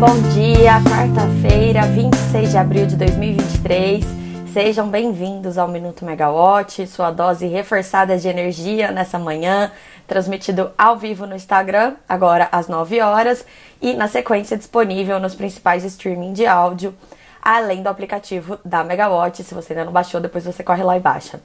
[0.00, 4.02] bom dia, quarta-feira, 26 de abril de 2023.
[4.50, 9.70] Sejam bem-vindos ao Minuto Megawatt, sua dose reforçada de energia nessa manhã,
[10.06, 13.44] transmitido ao vivo no Instagram, agora às 9 horas,
[13.82, 16.94] e na sequência disponível nos principais streaming de áudio,
[17.42, 19.44] além do aplicativo da Megawatt.
[19.44, 21.38] Se você ainda não baixou, depois você corre lá e baixa.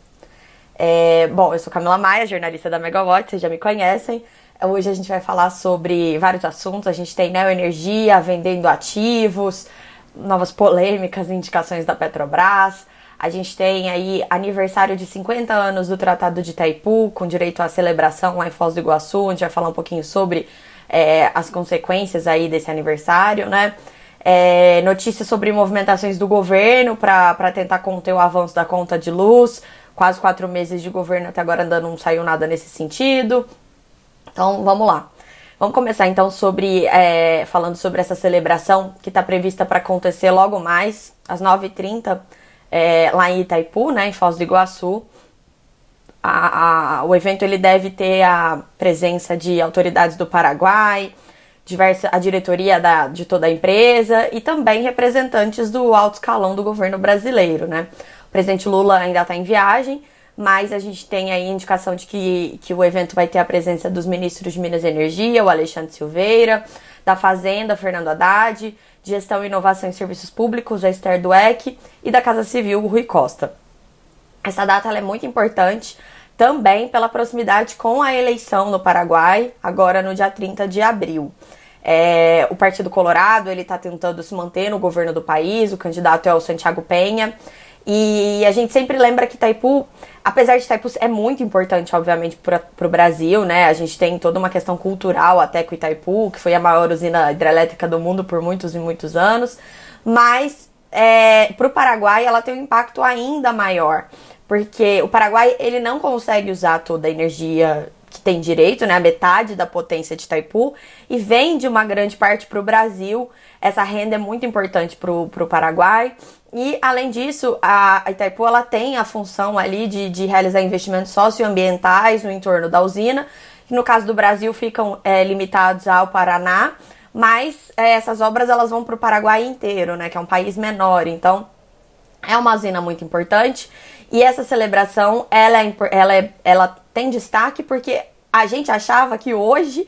[0.78, 4.24] É, bom, eu sou Camila Maia, jornalista da Megawatt, vocês já me conhecem.
[4.64, 6.88] Hoje a gente vai falar sobre vários assuntos.
[6.88, 9.68] A gente tem neoenergia, vendendo ativos,
[10.16, 12.88] novas polêmicas, indicações da Petrobras.
[13.20, 17.68] A gente tem aí aniversário de 50 anos do Tratado de Itaipu, com direito à
[17.68, 19.28] celebração lá em Foz do Iguaçu.
[19.28, 20.48] A gente vai falar um pouquinho sobre
[20.88, 23.74] é, as consequências aí desse aniversário, né?
[24.28, 29.62] É, notícias sobre movimentações do governo para tentar conter o avanço da conta de luz.
[29.94, 33.46] Quase quatro meses de governo até agora ainda não saiu nada nesse sentido.
[34.32, 35.10] Então vamos lá.
[35.58, 40.60] Vamos começar então sobre é, falando sobre essa celebração que está prevista para acontecer logo
[40.60, 42.20] mais, às 9h30,
[42.70, 45.06] é, lá em Itaipu, né, em Foz do Iguaçu.
[46.22, 51.14] A, a, o evento ele deve ter a presença de autoridades do Paraguai,
[51.66, 56.64] diversa, a diretoria da, de toda a empresa e também representantes do alto escalão do
[56.64, 57.66] governo brasileiro.
[57.66, 57.88] Né?
[58.28, 60.04] O presidente Lula ainda está em viagem,
[60.38, 63.90] mas a gente tem aí indicação de que, que o evento vai ter a presença
[63.90, 66.66] dos ministros de Minas e Energia, o Alexandre Silveira,
[67.06, 72.12] da Fazenda, Fernando Haddad, de Gestão e Inovação em Serviços Públicos, a Esther Dueck, e
[72.12, 73.54] da Casa Civil, o Rui Costa.
[74.44, 75.98] Essa data é muito importante
[76.38, 81.32] também pela proximidade com a eleição no Paraguai, agora no dia 30 de abril.
[81.82, 86.28] É, o Partido Colorado ele está tentando se manter no governo do país, o candidato
[86.28, 87.36] é o Santiago Penha,
[87.88, 89.88] e a gente sempre lembra que Itaipu,
[90.24, 93.66] apesar de Itaipu é muito importante, obviamente, para o Brasil, né?
[93.66, 97.32] A gente tem toda uma questão cultural até com Itaipu, que foi a maior usina
[97.32, 99.60] hidrelétrica do mundo por muitos e muitos anos.
[100.04, 104.06] Mas é, para o Paraguai ela tem um impacto ainda maior,
[104.48, 109.00] porque o Paraguai ele não consegue usar toda a energia que tem direito, né, a
[109.00, 110.74] metade da potência de Itaipu,
[111.10, 113.30] e vende uma grande parte para o Brasil.
[113.60, 116.16] Essa renda é muito importante para o Paraguai.
[116.58, 122.24] E, além disso, a Itaipu ela tem a função ali de, de realizar investimentos socioambientais
[122.24, 123.28] no entorno da usina,
[123.68, 126.72] que no caso do Brasil ficam é, limitados ao Paraná,
[127.14, 130.56] mas é, essas obras elas vão para o Paraguai inteiro, né, que é um país
[130.56, 131.08] menor.
[131.08, 131.46] Então,
[132.26, 133.70] é uma usina muito importante.
[134.10, 138.02] E essa celebração, ela, é, ela, é, ela tem destaque porque
[138.32, 139.86] a gente achava que hoje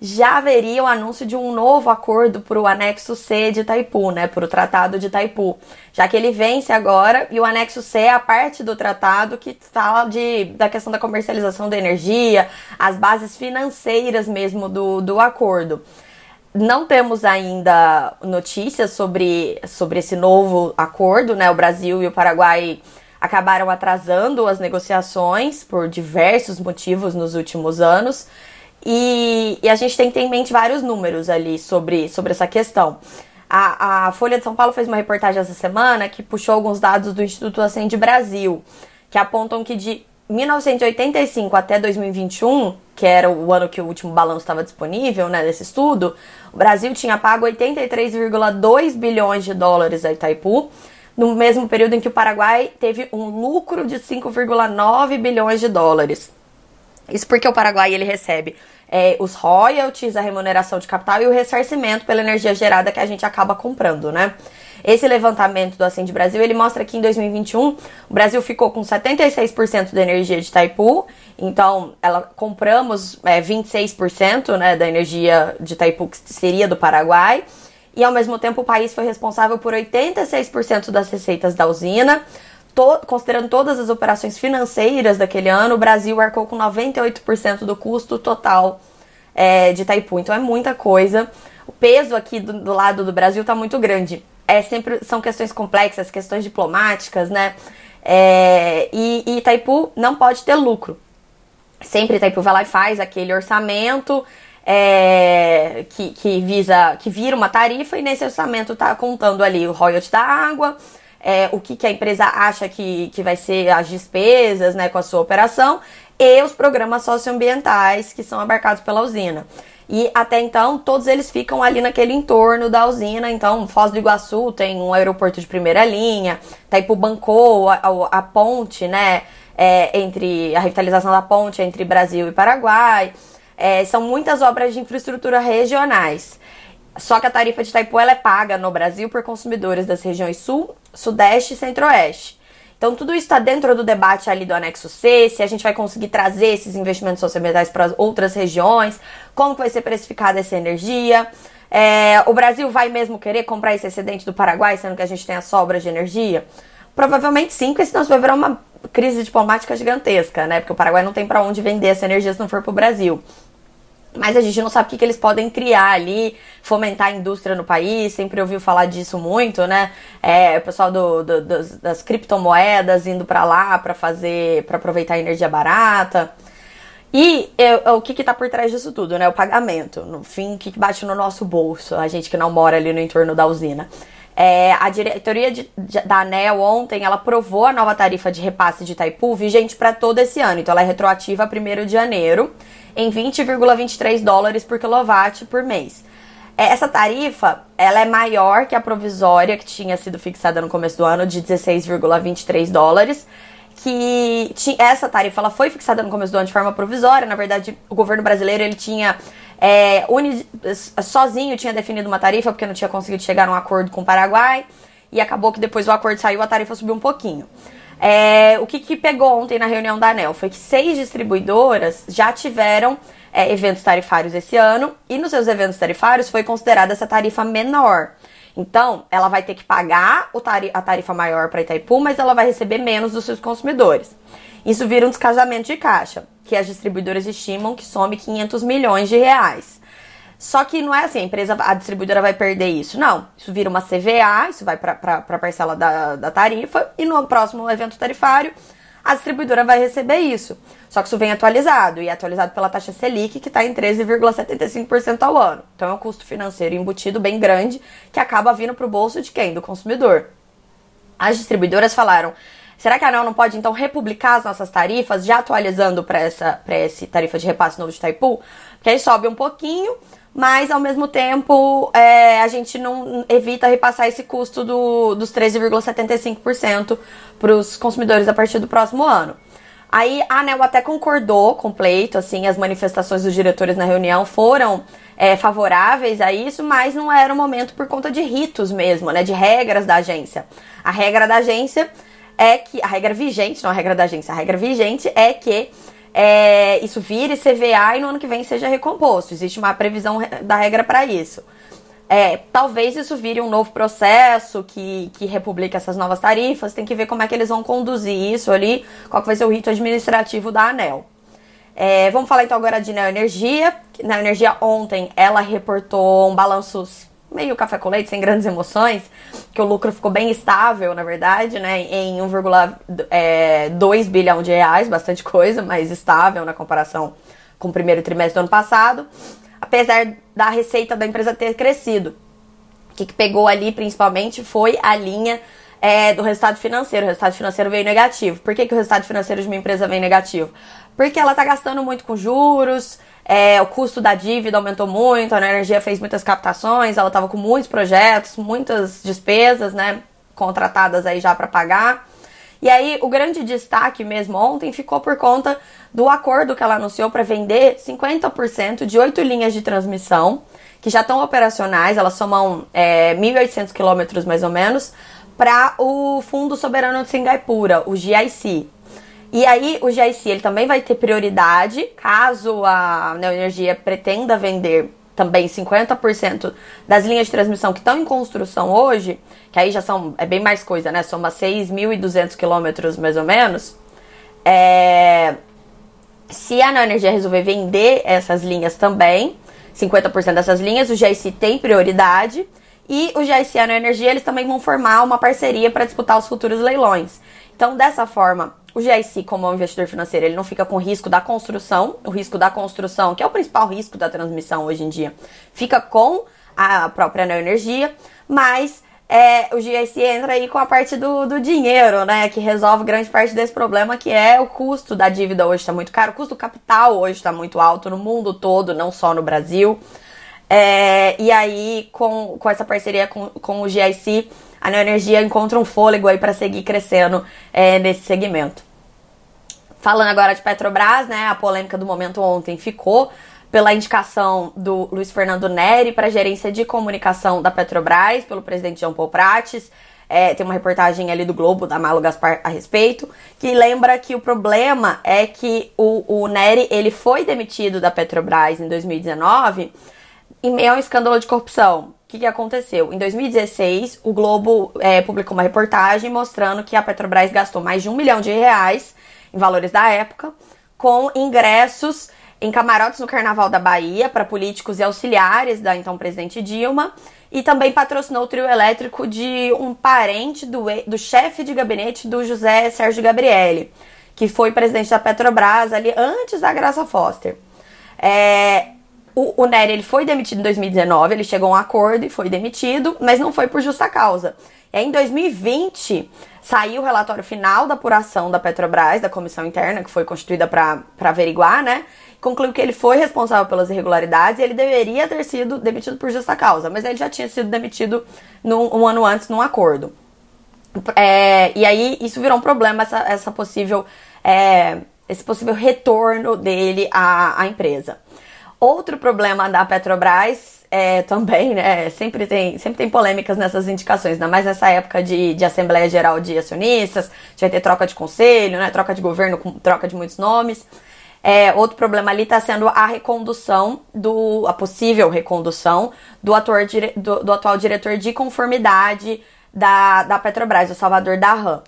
[0.00, 4.26] já haveria o anúncio de um novo acordo para o anexo C de Itaipu, né,
[4.26, 5.58] para o Tratado de Itaipu,
[5.92, 9.56] já que ele vence agora e o anexo C é a parte do tratado que
[9.72, 15.82] fala de, da questão da comercialização da energia, as bases financeiras mesmo do, do acordo.
[16.54, 21.48] Não temos ainda notícias sobre, sobre esse novo acordo, né?
[21.48, 22.80] O Brasil e o Paraguai
[23.20, 28.26] acabaram atrasando as negociações por diversos motivos nos últimos anos.
[28.84, 32.46] E, e, a gente tem que ter em mente vários números ali sobre, sobre essa
[32.46, 32.98] questão.
[33.48, 37.12] A, a, Folha de São Paulo fez uma reportagem essa semana que puxou alguns dados
[37.12, 38.62] do Instituto Ascende Brasil,
[39.10, 44.40] que apontam que de 1985 até 2021, que era o ano que o último balanço
[44.40, 46.14] estava disponível, né, desse estudo,
[46.52, 50.70] o Brasil tinha pago 83,2 bilhões de dólares a Itaipu,
[51.16, 56.32] no mesmo período em que o Paraguai teve um lucro de 5,9 bilhões de dólares.
[57.10, 58.56] Isso porque o Paraguai ele recebe
[58.90, 63.06] é, os royalties, a remuneração de capital e o ressarcimento pela energia gerada que a
[63.06, 64.34] gente acaba comprando, né?
[64.82, 67.76] Esse levantamento do Acende Brasil, ele mostra que em 2021
[68.08, 71.06] o Brasil ficou com 76% da energia de Itaipu,
[71.38, 77.44] então ela compramos é, 26% né, da energia de Itaipu que seria do Paraguai,
[77.94, 82.22] e ao mesmo tempo o país foi responsável por 86% das receitas da usina,
[82.74, 88.18] to, considerando todas as operações financeiras daquele ano, o Brasil arcou com 98% do custo
[88.18, 88.80] total
[89.34, 90.18] é, de Itaipu.
[90.18, 91.30] Então é muita coisa.
[91.66, 94.24] O peso aqui do, do lado do Brasil está muito grande.
[94.46, 97.54] É sempre são questões complexas, questões diplomáticas, né?
[98.02, 100.98] É, e, e Itaipu não pode ter lucro.
[101.80, 104.24] Sempre Itaipu vai lá e faz aquele orçamento
[104.64, 109.72] é, que, que visa que vira uma tarifa e nesse orçamento está contando ali o
[109.72, 110.76] royalty da água,
[111.20, 114.98] é, o que, que a empresa acha que, que vai ser as despesas né, com
[114.98, 115.80] a sua operação
[116.18, 119.46] e os programas socioambientais que são abarcados pela usina.
[119.92, 123.28] E até então, todos eles ficam ali naquele entorno da usina.
[123.30, 126.38] Então, Foz do Iguaçu tem um aeroporto de primeira linha,
[126.68, 129.22] Taipu bancou a, a, a ponte, né?
[129.58, 133.12] É, entre a revitalização da ponte entre Brasil e Paraguai.
[133.58, 136.40] É, são muitas obras de infraestrutura regionais.
[136.96, 140.74] Só que a tarifa de Itaipu é paga no Brasil por consumidores das regiões Sul,
[140.92, 142.40] Sudeste e Centro-Oeste.
[142.76, 145.74] Então, tudo isso está dentro do debate ali do anexo C, se a gente vai
[145.74, 148.98] conseguir trazer esses investimentos socioambientais para outras regiões,
[149.34, 151.28] como vai ser precificada essa energia.
[151.70, 155.26] É, o Brasil vai mesmo querer comprar esse excedente do Paraguai, sendo que a gente
[155.26, 156.46] tem a sobra de energia?
[156.96, 158.60] Provavelmente sim, porque senão isso vai virar uma
[158.92, 160.60] crise diplomática gigantesca, né?
[160.60, 162.74] Porque o Paraguai não tem para onde vender essa energia se não for para o
[162.74, 163.22] Brasil.
[164.16, 167.54] Mas a gente não sabe o que, que eles podem criar ali, fomentar a indústria
[167.54, 168.12] no país.
[168.12, 169.92] Sempre ouviu falar disso muito, né?
[170.22, 175.14] É, o pessoal do, do, das, das, criptomoedas indo para lá para fazer, para aproveitar
[175.14, 176.32] a energia barata.
[177.12, 179.28] E eu, o que está por trás disso tudo, né?
[179.28, 180.02] O pagamento.
[180.02, 183.00] No fim, o que bate no nosso bolso, a gente que não mora ali no
[183.00, 183.88] entorno da usina.
[184.42, 188.86] É, a diretoria de, de, da ANEL ontem ela aprovou a nova tarifa de repasse
[188.86, 190.60] de Itaipu vigente para todo esse ano.
[190.60, 192.50] Então ela é retroativa a 1 de janeiro
[192.96, 196.02] em 20,23 dólares por quilowatt por mês.
[196.56, 200.96] É, essa tarifa ela é maior que a provisória que tinha sido fixada no começo
[200.96, 203.26] do ano de 16,23 dólares.
[203.76, 207.28] Que essa tarifa ela foi fixada no começo do ano de forma provisória.
[207.28, 209.18] Na verdade, o governo brasileiro ele tinha
[209.60, 210.46] é, uni,
[211.02, 214.04] sozinho tinha definido uma tarifa porque não tinha conseguido chegar a um acordo com o
[214.04, 214.64] Paraguai
[215.12, 217.46] e acabou que depois o acordo saiu a tarifa subiu um pouquinho.
[218.00, 222.32] É, o que, que pegou ontem na reunião da ANEL foi que seis distribuidoras já
[222.32, 222.96] tiveram
[223.30, 228.12] é, eventos tarifários esse ano e nos seus eventos tarifários foi considerada essa tarifa menor.
[228.56, 230.30] Então, ela vai ter que pagar
[230.72, 234.16] a tarifa maior para Itaipu, mas ela vai receber menos dos seus consumidores.
[234.64, 239.16] Isso vira um descasamento de caixa, que as distribuidoras estimam que some 500 milhões de
[239.16, 239.80] reais.
[240.36, 242.98] Só que não é assim, a empresa, a distribuidora vai perder isso.
[242.98, 244.98] Não, isso vira uma CVA, isso vai para
[245.28, 248.52] a parcela da, da tarifa, e no próximo evento tarifário,
[249.04, 250.58] a distribuidora vai receber isso.
[250.88, 255.22] Só que isso vem atualizado, e é atualizado pela taxa Selic, que está em 13,75%
[255.22, 255.62] ao ano.
[255.76, 257.80] Então é um custo financeiro embutido bem grande,
[258.10, 259.54] que acaba vindo para o bolso de quem?
[259.54, 260.30] Do consumidor.
[261.16, 262.32] As distribuidoras falaram,
[262.80, 266.60] será que a ANEL não pode então republicar as nossas tarifas, já atualizando para essa,
[266.66, 268.40] essa tarifa de repasse novo de Itaipu?
[268.76, 269.96] Porque aí sobe um pouquinho,
[270.34, 276.98] mas ao mesmo tempo é, a gente não evita repassar esse custo do, dos 13,75%
[277.38, 279.36] para os consumidores a partir do próximo ano.
[279.92, 284.24] Aí a ANEL até concordou com o pleito, assim, as manifestações dos diretores na reunião
[284.24, 284.84] foram
[285.16, 289.22] é, favoráveis a isso, mas não era o momento por conta de ritos mesmo, né,
[289.22, 290.46] de regras da agência.
[290.82, 291.90] A regra da agência
[292.40, 295.68] é que, a regra vigente, não a regra da agência, a regra vigente é que
[296.14, 299.34] é, isso vire CVA e no ano que vem seja recomposto.
[299.34, 301.44] Existe uma previsão da regra para isso.
[302.08, 306.72] É, talvez isso vire um novo processo que, que republique essas novas tarifas.
[306.72, 309.50] Tem que ver como é que eles vão conduzir isso ali, qual vai ser o
[309.50, 311.04] rito administrativo da ANEL.
[311.76, 313.76] É, vamos falar então agora de Neoenergia.
[314.02, 316.88] Neoenergia ontem ela reportou um balanço
[317.30, 319.02] meio café com leite, sem grandes emoções,
[319.52, 323.70] que o lucro ficou bem estável, na verdade, né, em 1,2 é,
[324.08, 327.14] bilhão de reais, bastante coisa, mas estável na comparação
[327.58, 329.06] com o primeiro trimestre do ano passado,
[329.60, 332.16] apesar da receita da empresa ter crescido.
[332.90, 335.40] O que, que pegou ali, principalmente, foi a linha
[335.80, 337.06] é, do resultado financeiro.
[337.06, 338.40] O resultado financeiro veio negativo.
[338.40, 340.50] Por que, que o resultado financeiro de uma empresa vem negativo?
[340.96, 342.98] Porque ela está gastando muito com juros,
[343.32, 347.36] é, o custo da dívida aumentou muito, a energia fez muitas captações, ela estava com
[347.36, 350.02] muitos projetos, muitas despesas, né,
[350.34, 352.08] contratadas aí já para pagar.
[352.60, 355.56] E aí, o grande destaque mesmo ontem ficou por conta
[355.94, 360.42] do acordo que ela anunciou para vender 50% de oito linhas de transmissão,
[360.80, 364.92] que já estão operacionais, elas somam é, 1.800 quilômetros mais ou menos,
[365.38, 368.68] para o Fundo Soberano de Singapura, o GIC.
[369.32, 375.46] E aí o GIC ele também vai ter prioridade caso a Neoenergia pretenda vender também
[375.46, 376.52] 50%
[376.88, 379.20] das linhas de transmissão que estão em construção hoje,
[379.52, 381.02] que aí já são é bem mais coisa, né?
[381.02, 383.76] Soma 6.200 quilômetros mais ou menos.
[384.44, 385.36] É...
[386.28, 389.36] Se a Neoenergia resolver vender essas linhas também,
[389.74, 392.48] 50% dessas linhas, o GIC tem prioridade.
[392.88, 396.26] E o GIC e a Neoenergia, eles também vão formar uma parceria para disputar os
[396.26, 397.20] futuros leilões.
[397.54, 401.08] Então, dessa forma, o GIC, como um investidor financeiro, ele não fica com o risco
[401.08, 404.88] da construção, o risco da construção, que é o principal risco da transmissão hoje em
[404.88, 405.14] dia,
[405.52, 406.24] fica com
[406.56, 407.94] a própria neoenergia,
[408.28, 412.84] mas é, o GIC entra aí com a parte do, do dinheiro, né, que resolve
[412.84, 415.62] grande parte desse problema, que é o custo da dívida hoje.
[415.62, 418.92] Está muito caro, o custo do capital hoje está muito alto no mundo todo, não
[418.92, 419.80] só no Brasil.
[420.48, 425.64] É, e aí, com, com essa parceria com, com o GIC, a Neoenergia encontra um
[425.64, 428.62] fôlego aí para seguir crescendo é, nesse segmento.
[429.80, 433.10] Falando agora de Petrobras, né, a polêmica do momento ontem ficou
[433.50, 438.92] pela indicação do Luiz Fernando Neri para gerência de comunicação da Petrobras, pelo presidente Jean
[438.92, 439.72] Paul Prates.
[440.08, 444.14] É, tem uma reportagem ali do Globo, da Malo Gaspar, a respeito, que lembra que
[444.14, 449.72] o problema é que o, o Neri ele foi demitido da Petrobras em 2019
[450.42, 451.94] em meio a um escândalo de corrupção.
[452.10, 452.92] Que, que aconteceu?
[452.92, 457.88] Em 2016, o Globo é, publicou uma reportagem mostrando que a Petrobras gastou mais de
[457.88, 458.96] um milhão de reais,
[459.32, 460.34] em valores da época,
[460.76, 466.42] com ingressos em camarotes no Carnaval da Bahia para políticos e auxiliares da então presidente
[466.42, 466.92] Dilma
[467.30, 472.24] e também patrocinou o trio elétrico de um parente do, do chefe de gabinete do
[472.24, 473.72] José Sérgio Gabrielli,
[474.16, 477.36] que foi presidente da Petrobras ali antes da Graça Foster.
[477.96, 478.79] É,
[479.14, 482.28] o, o Nery ele foi demitido em 2019, ele chegou a um acordo e foi
[482.28, 484.36] demitido, mas não foi por justa causa.
[484.72, 489.82] E aí, em 2020, saiu o relatório final da apuração da Petrobras, da comissão interna,
[489.82, 491.84] que foi constituída para averiguar, né?
[492.20, 496.36] concluiu que ele foi responsável pelas irregularidades e ele deveria ter sido demitido por justa
[496.36, 498.04] causa, mas ele já tinha sido demitido
[498.44, 499.92] num, um ano antes num acordo.
[500.94, 503.84] É, e aí isso virou um problema, essa, essa possível,
[504.22, 507.98] é, esse possível retorno dele à, à empresa.
[508.60, 511.88] Outro problema da Petrobras é, também, né?
[511.88, 516.20] Sempre tem, sempre tem polêmicas nessas indicações, ainda mais nessa época de, de Assembleia Geral
[516.20, 518.70] de Acionistas, vai ter troca de conselho, né?
[518.70, 520.66] Troca de governo com troca de muitos nomes.
[521.22, 524.46] É, outro problema ali está sendo a recondução do.
[524.46, 530.74] a possível recondução do, ator, do, do atual diretor de conformidade da, da Petrobras, o
[530.74, 531.62] Salvador Darran.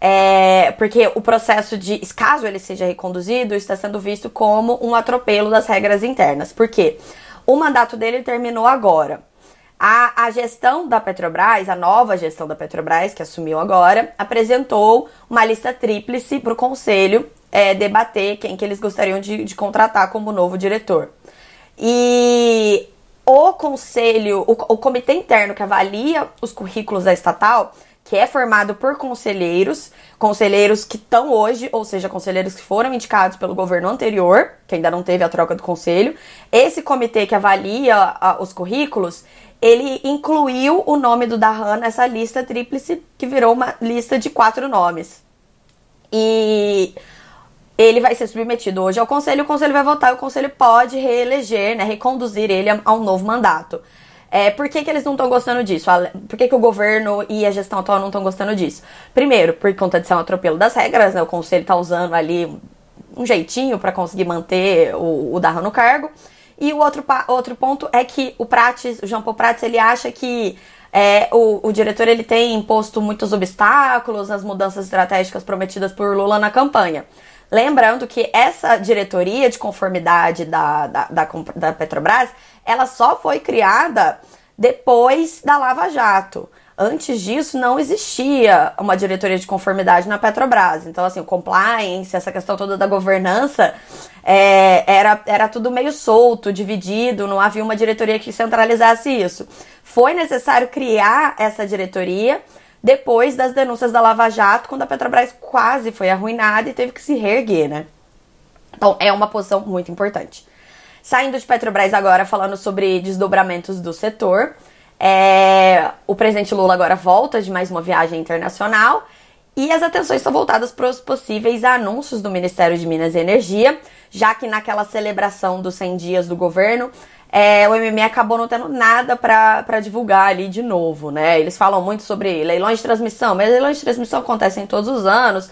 [0.00, 5.50] É, porque o processo de, caso ele seja reconduzido, está sendo visto como um atropelo
[5.50, 6.52] das regras internas.
[6.52, 6.98] Por quê?
[7.46, 9.22] O mandato dele terminou agora.
[9.78, 15.44] A, a gestão da Petrobras, a nova gestão da Petrobras, que assumiu agora, apresentou uma
[15.44, 20.32] lista tríplice para o conselho é, debater quem que eles gostariam de, de contratar como
[20.32, 21.10] novo diretor.
[21.78, 22.88] E
[23.24, 27.74] o conselho, o, o comitê interno que avalia os currículos da estatal,
[28.06, 33.36] que é formado por conselheiros, conselheiros que estão hoje, ou seja, conselheiros que foram indicados
[33.36, 36.14] pelo governo anterior, que ainda não teve a troca do conselho.
[36.50, 39.24] Esse comitê que avalia a, os currículos,
[39.60, 44.68] ele incluiu o nome do Dahan nessa lista tríplice, que virou uma lista de quatro
[44.68, 45.24] nomes.
[46.12, 46.94] E
[47.76, 50.96] ele vai ser submetido hoje ao conselho, o conselho vai votar e o conselho pode
[50.96, 53.80] reeleger, né, reconduzir ele a, um novo mandato.
[54.30, 55.88] É, por que, que eles não estão gostando disso?
[56.28, 58.82] Por que, que o governo e a gestão atual não estão gostando disso?
[59.14, 61.22] Primeiro, por conta de ser um atropelo das regras, né?
[61.22, 62.60] O conselho está usando ali
[63.16, 66.10] um jeitinho para conseguir manter o, o Darra no cargo.
[66.58, 70.10] E o outro, outro ponto é que o Prates, o Jean Paul Prates, ele acha
[70.10, 70.58] que
[70.92, 76.38] é, o, o, diretor ele tem imposto muitos obstáculos nas mudanças estratégicas prometidas por Lula
[76.38, 77.04] na campanha.
[77.50, 82.30] Lembrando que essa diretoria de conformidade da, da, da, da Petrobras,
[82.64, 84.18] ela só foi criada
[84.58, 86.48] depois da Lava Jato.
[86.78, 90.86] Antes disso, não existia uma diretoria de conformidade na Petrobras.
[90.86, 93.74] Então, assim, o compliance, essa questão toda da governança,
[94.22, 99.48] é, era, era tudo meio solto, dividido, não havia uma diretoria que centralizasse isso.
[99.82, 102.42] Foi necessário criar essa diretoria
[102.86, 107.02] depois das denúncias da Lava Jato, quando a Petrobras quase foi arruinada e teve que
[107.02, 107.84] se reerguer, né?
[108.72, 110.46] Então, é uma posição muito importante.
[111.02, 114.54] Saindo de Petrobras agora, falando sobre desdobramentos do setor,
[115.00, 115.90] é...
[116.06, 119.04] o presidente Lula agora volta de mais uma viagem internacional
[119.56, 123.80] e as atenções estão voltadas para os possíveis anúncios do Ministério de Minas e Energia,
[124.12, 126.92] já que naquela celebração dos 100 dias do governo,
[127.38, 131.38] é, o MMA acabou não tendo nada para divulgar ali de novo, né?
[131.38, 135.50] Eles falam muito sobre leilões de transmissão, mas leilões de transmissão acontecem todos os anos.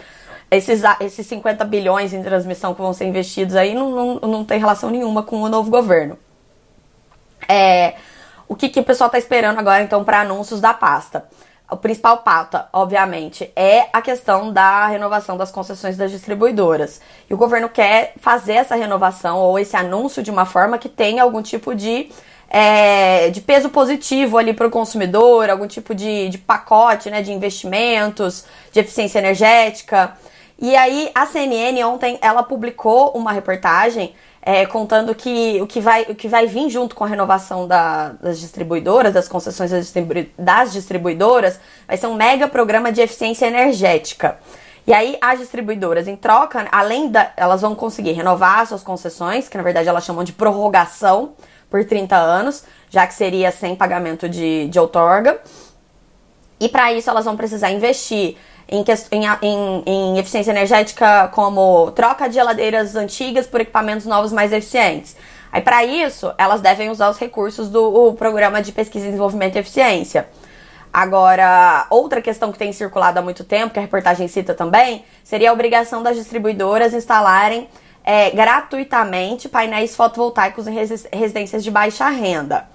[0.51, 4.59] Esses, esses 50 bilhões em transmissão que vão ser investidos aí não, não, não tem
[4.59, 6.17] relação nenhuma com o novo governo.
[7.47, 7.97] É,
[8.49, 11.29] o que, que o pessoal está esperando agora, então, para anúncios da pasta?
[11.71, 17.01] O principal pauta, obviamente, é a questão da renovação das concessões das distribuidoras.
[17.29, 21.23] E o governo quer fazer essa renovação ou esse anúncio de uma forma que tenha
[21.23, 22.11] algum tipo de,
[22.51, 27.33] é, de peso positivo ali para o consumidor, algum tipo de, de pacote né, de
[27.33, 30.13] investimentos, de eficiência energética.
[30.59, 34.15] E aí a CNN ontem ela publicou uma reportagem
[34.47, 38.11] é, contando que o que, vai, o que vai vir junto com a renovação da,
[38.21, 41.59] das distribuidoras, das concessões das, distribu das distribuidoras,
[41.89, 44.39] vai ser um mega programa de eficiência energética.
[44.87, 47.33] E aí as distribuidoras, em troca, além da.
[47.39, 51.33] Elas vão conseguir renovar suas concessões, que na verdade elas chamam de prorrogação
[51.71, 55.41] por 30 anos, já que seria sem pagamento de, de outorga.
[56.61, 58.37] E para isso elas vão precisar investir
[58.69, 58.85] em,
[59.43, 65.17] em, em, eficiência energética como troca de geladeiras antigas por equipamentos novos mais eficientes.
[65.53, 70.29] Aí, para isso, elas devem usar os recursos do Programa de Pesquisa, Desenvolvimento e Eficiência.
[70.93, 75.51] Agora, outra questão que tem circulado há muito tempo, que a reportagem cita também, seria
[75.51, 77.69] a obrigação das distribuidoras instalarem
[78.05, 80.75] é, gratuitamente painéis fotovoltaicos em
[81.13, 82.69] residências de baixa renda.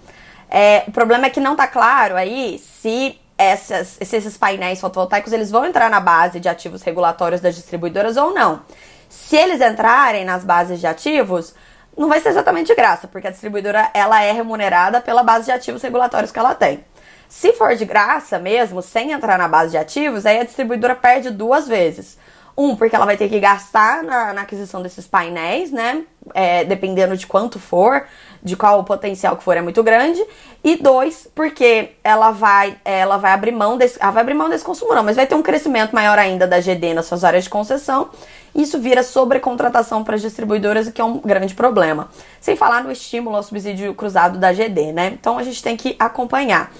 [0.49, 5.49] É, o problema é que não está claro aí se essas, esses painéis fotovoltaicos eles
[5.49, 8.61] vão entrar na base de ativos regulatórios das distribuidoras ou não.
[9.07, 11.55] Se eles entrarem nas bases de ativos,
[11.97, 15.51] não vai ser exatamente de graça, porque a distribuidora ela é remunerada pela base de
[15.53, 16.83] ativos regulatórios que ela tem.
[17.29, 21.29] Se for de graça mesmo, sem entrar na base de ativos, aí a distribuidora perde
[21.29, 22.17] duas vezes.
[22.57, 26.03] Um, porque ela vai ter que gastar na, na aquisição desses painéis, né?
[26.33, 28.03] É, dependendo de quanto for,
[28.41, 30.23] de qual o potencial que for é muito grande.
[30.63, 33.99] E dois, porque ela vai, ela vai abrir mão desse.
[33.99, 36.93] Vai abrir mão desse consumo, não, mas vai ter um crescimento maior ainda da GD
[36.93, 38.09] nas suas áreas de concessão.
[38.53, 42.09] Isso vira sobrecontratação para as distribuidoras, o que é um grande problema.
[42.41, 45.07] Sem falar no estímulo ao subsídio cruzado da GD, né?
[45.19, 46.71] Então a gente tem que acompanhar.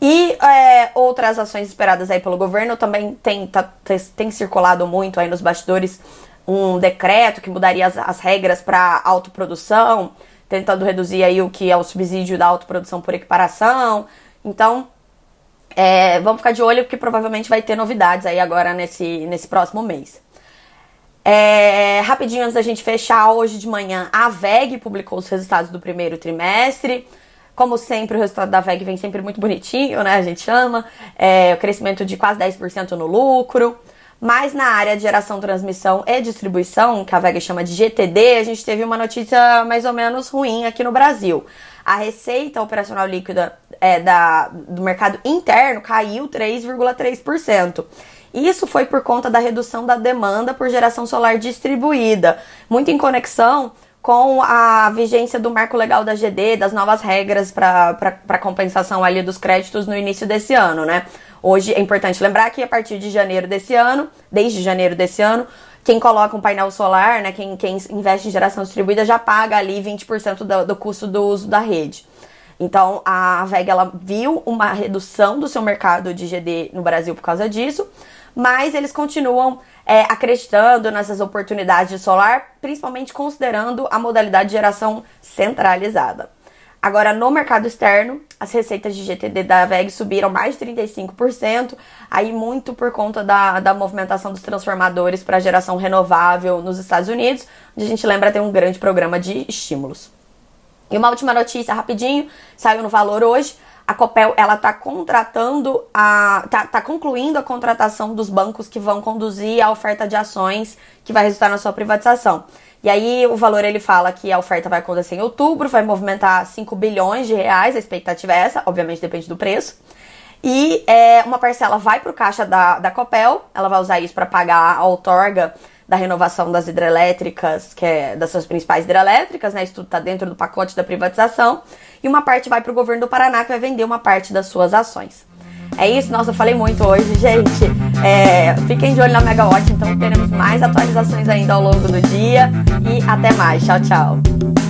[0.00, 3.72] E é, outras ações esperadas aí pelo governo também tem, tá,
[4.16, 6.00] tem circulado muito aí nos bastidores
[6.46, 10.12] um decreto que mudaria as, as regras para autoprodução,
[10.48, 14.06] tentando reduzir aí o que é o subsídio da autoprodução por equiparação.
[14.44, 14.88] Então,
[15.74, 19.82] é, vamos ficar de olho porque provavelmente vai ter novidades aí agora nesse, nesse próximo
[19.82, 20.20] mês.
[21.24, 25.78] É, rapidinho antes da gente fechar, hoje de manhã a VEG publicou os resultados do
[25.78, 27.06] primeiro trimestre.
[27.54, 30.14] Como sempre, o resultado da VEG vem sempre muito bonitinho, né?
[30.14, 30.84] A gente chama.
[31.16, 33.78] É, o crescimento de quase 10% no lucro.
[34.24, 38.44] Mas na área de geração, transmissão e distribuição, que a VEG chama de GTD, a
[38.44, 41.44] gente teve uma notícia mais ou menos ruim aqui no Brasil.
[41.84, 47.84] A receita operacional líquida é, da, do mercado interno caiu 3,3%.
[48.32, 52.38] Isso foi por conta da redução da demanda por geração solar distribuída,
[52.70, 58.38] muito em conexão com a vigência do marco legal da GD, das novas regras para
[58.40, 61.06] compensação ali dos créditos no início desse ano, né?
[61.42, 65.44] Hoje é importante lembrar que a partir de janeiro desse ano, desde janeiro desse ano,
[65.82, 69.82] quem coloca um painel solar, né, quem, quem investe em geração distribuída já paga ali
[69.82, 72.06] 20% do, do custo do uso da rede.
[72.60, 77.22] Então a VEG ela viu uma redução do seu mercado de GD no Brasil por
[77.22, 77.88] causa disso,
[78.36, 85.02] mas eles continuam é, acreditando nessas oportunidades de solar, principalmente considerando a modalidade de geração
[85.20, 86.30] centralizada.
[86.82, 91.76] Agora, no mercado externo, as receitas de GTD da VEG subiram mais de 35%,
[92.10, 97.46] aí muito por conta da, da movimentação dos transformadores para geração renovável nos Estados Unidos,
[97.76, 100.10] onde a gente lembra tem um grande programa de estímulos.
[100.90, 103.54] E uma última notícia rapidinho, saiu no valor hoje
[103.86, 109.02] a Copel ela está contratando a tá, tá, concluindo a contratação dos bancos que vão
[109.02, 112.44] conduzir a oferta de ações que vai resultar na sua privatização.
[112.82, 116.44] E aí o valor ele fala que a oferta vai acontecer em outubro, vai movimentar
[116.46, 119.78] 5 bilhões de reais, a expectativa é essa, obviamente depende do preço.
[120.42, 124.12] E é, uma parcela vai para o caixa da, da Copel, ela vai usar isso
[124.12, 125.54] para pagar a outorga
[125.88, 129.62] da renovação das hidrelétricas, que é das suas principais hidrelétricas, né?
[129.62, 131.62] Isso tudo está dentro do pacote da privatização.
[132.02, 134.46] E uma parte vai para o governo do Paraná, que vai vender uma parte das
[134.46, 135.26] suas ações.
[135.78, 137.64] É isso, nossa, eu falei muito hoje, gente.
[138.04, 142.50] É, fiquem de olho na Megawatt, então teremos mais atualizações ainda ao longo do dia.
[142.88, 143.64] E até mais.
[143.64, 144.61] Tchau, tchau.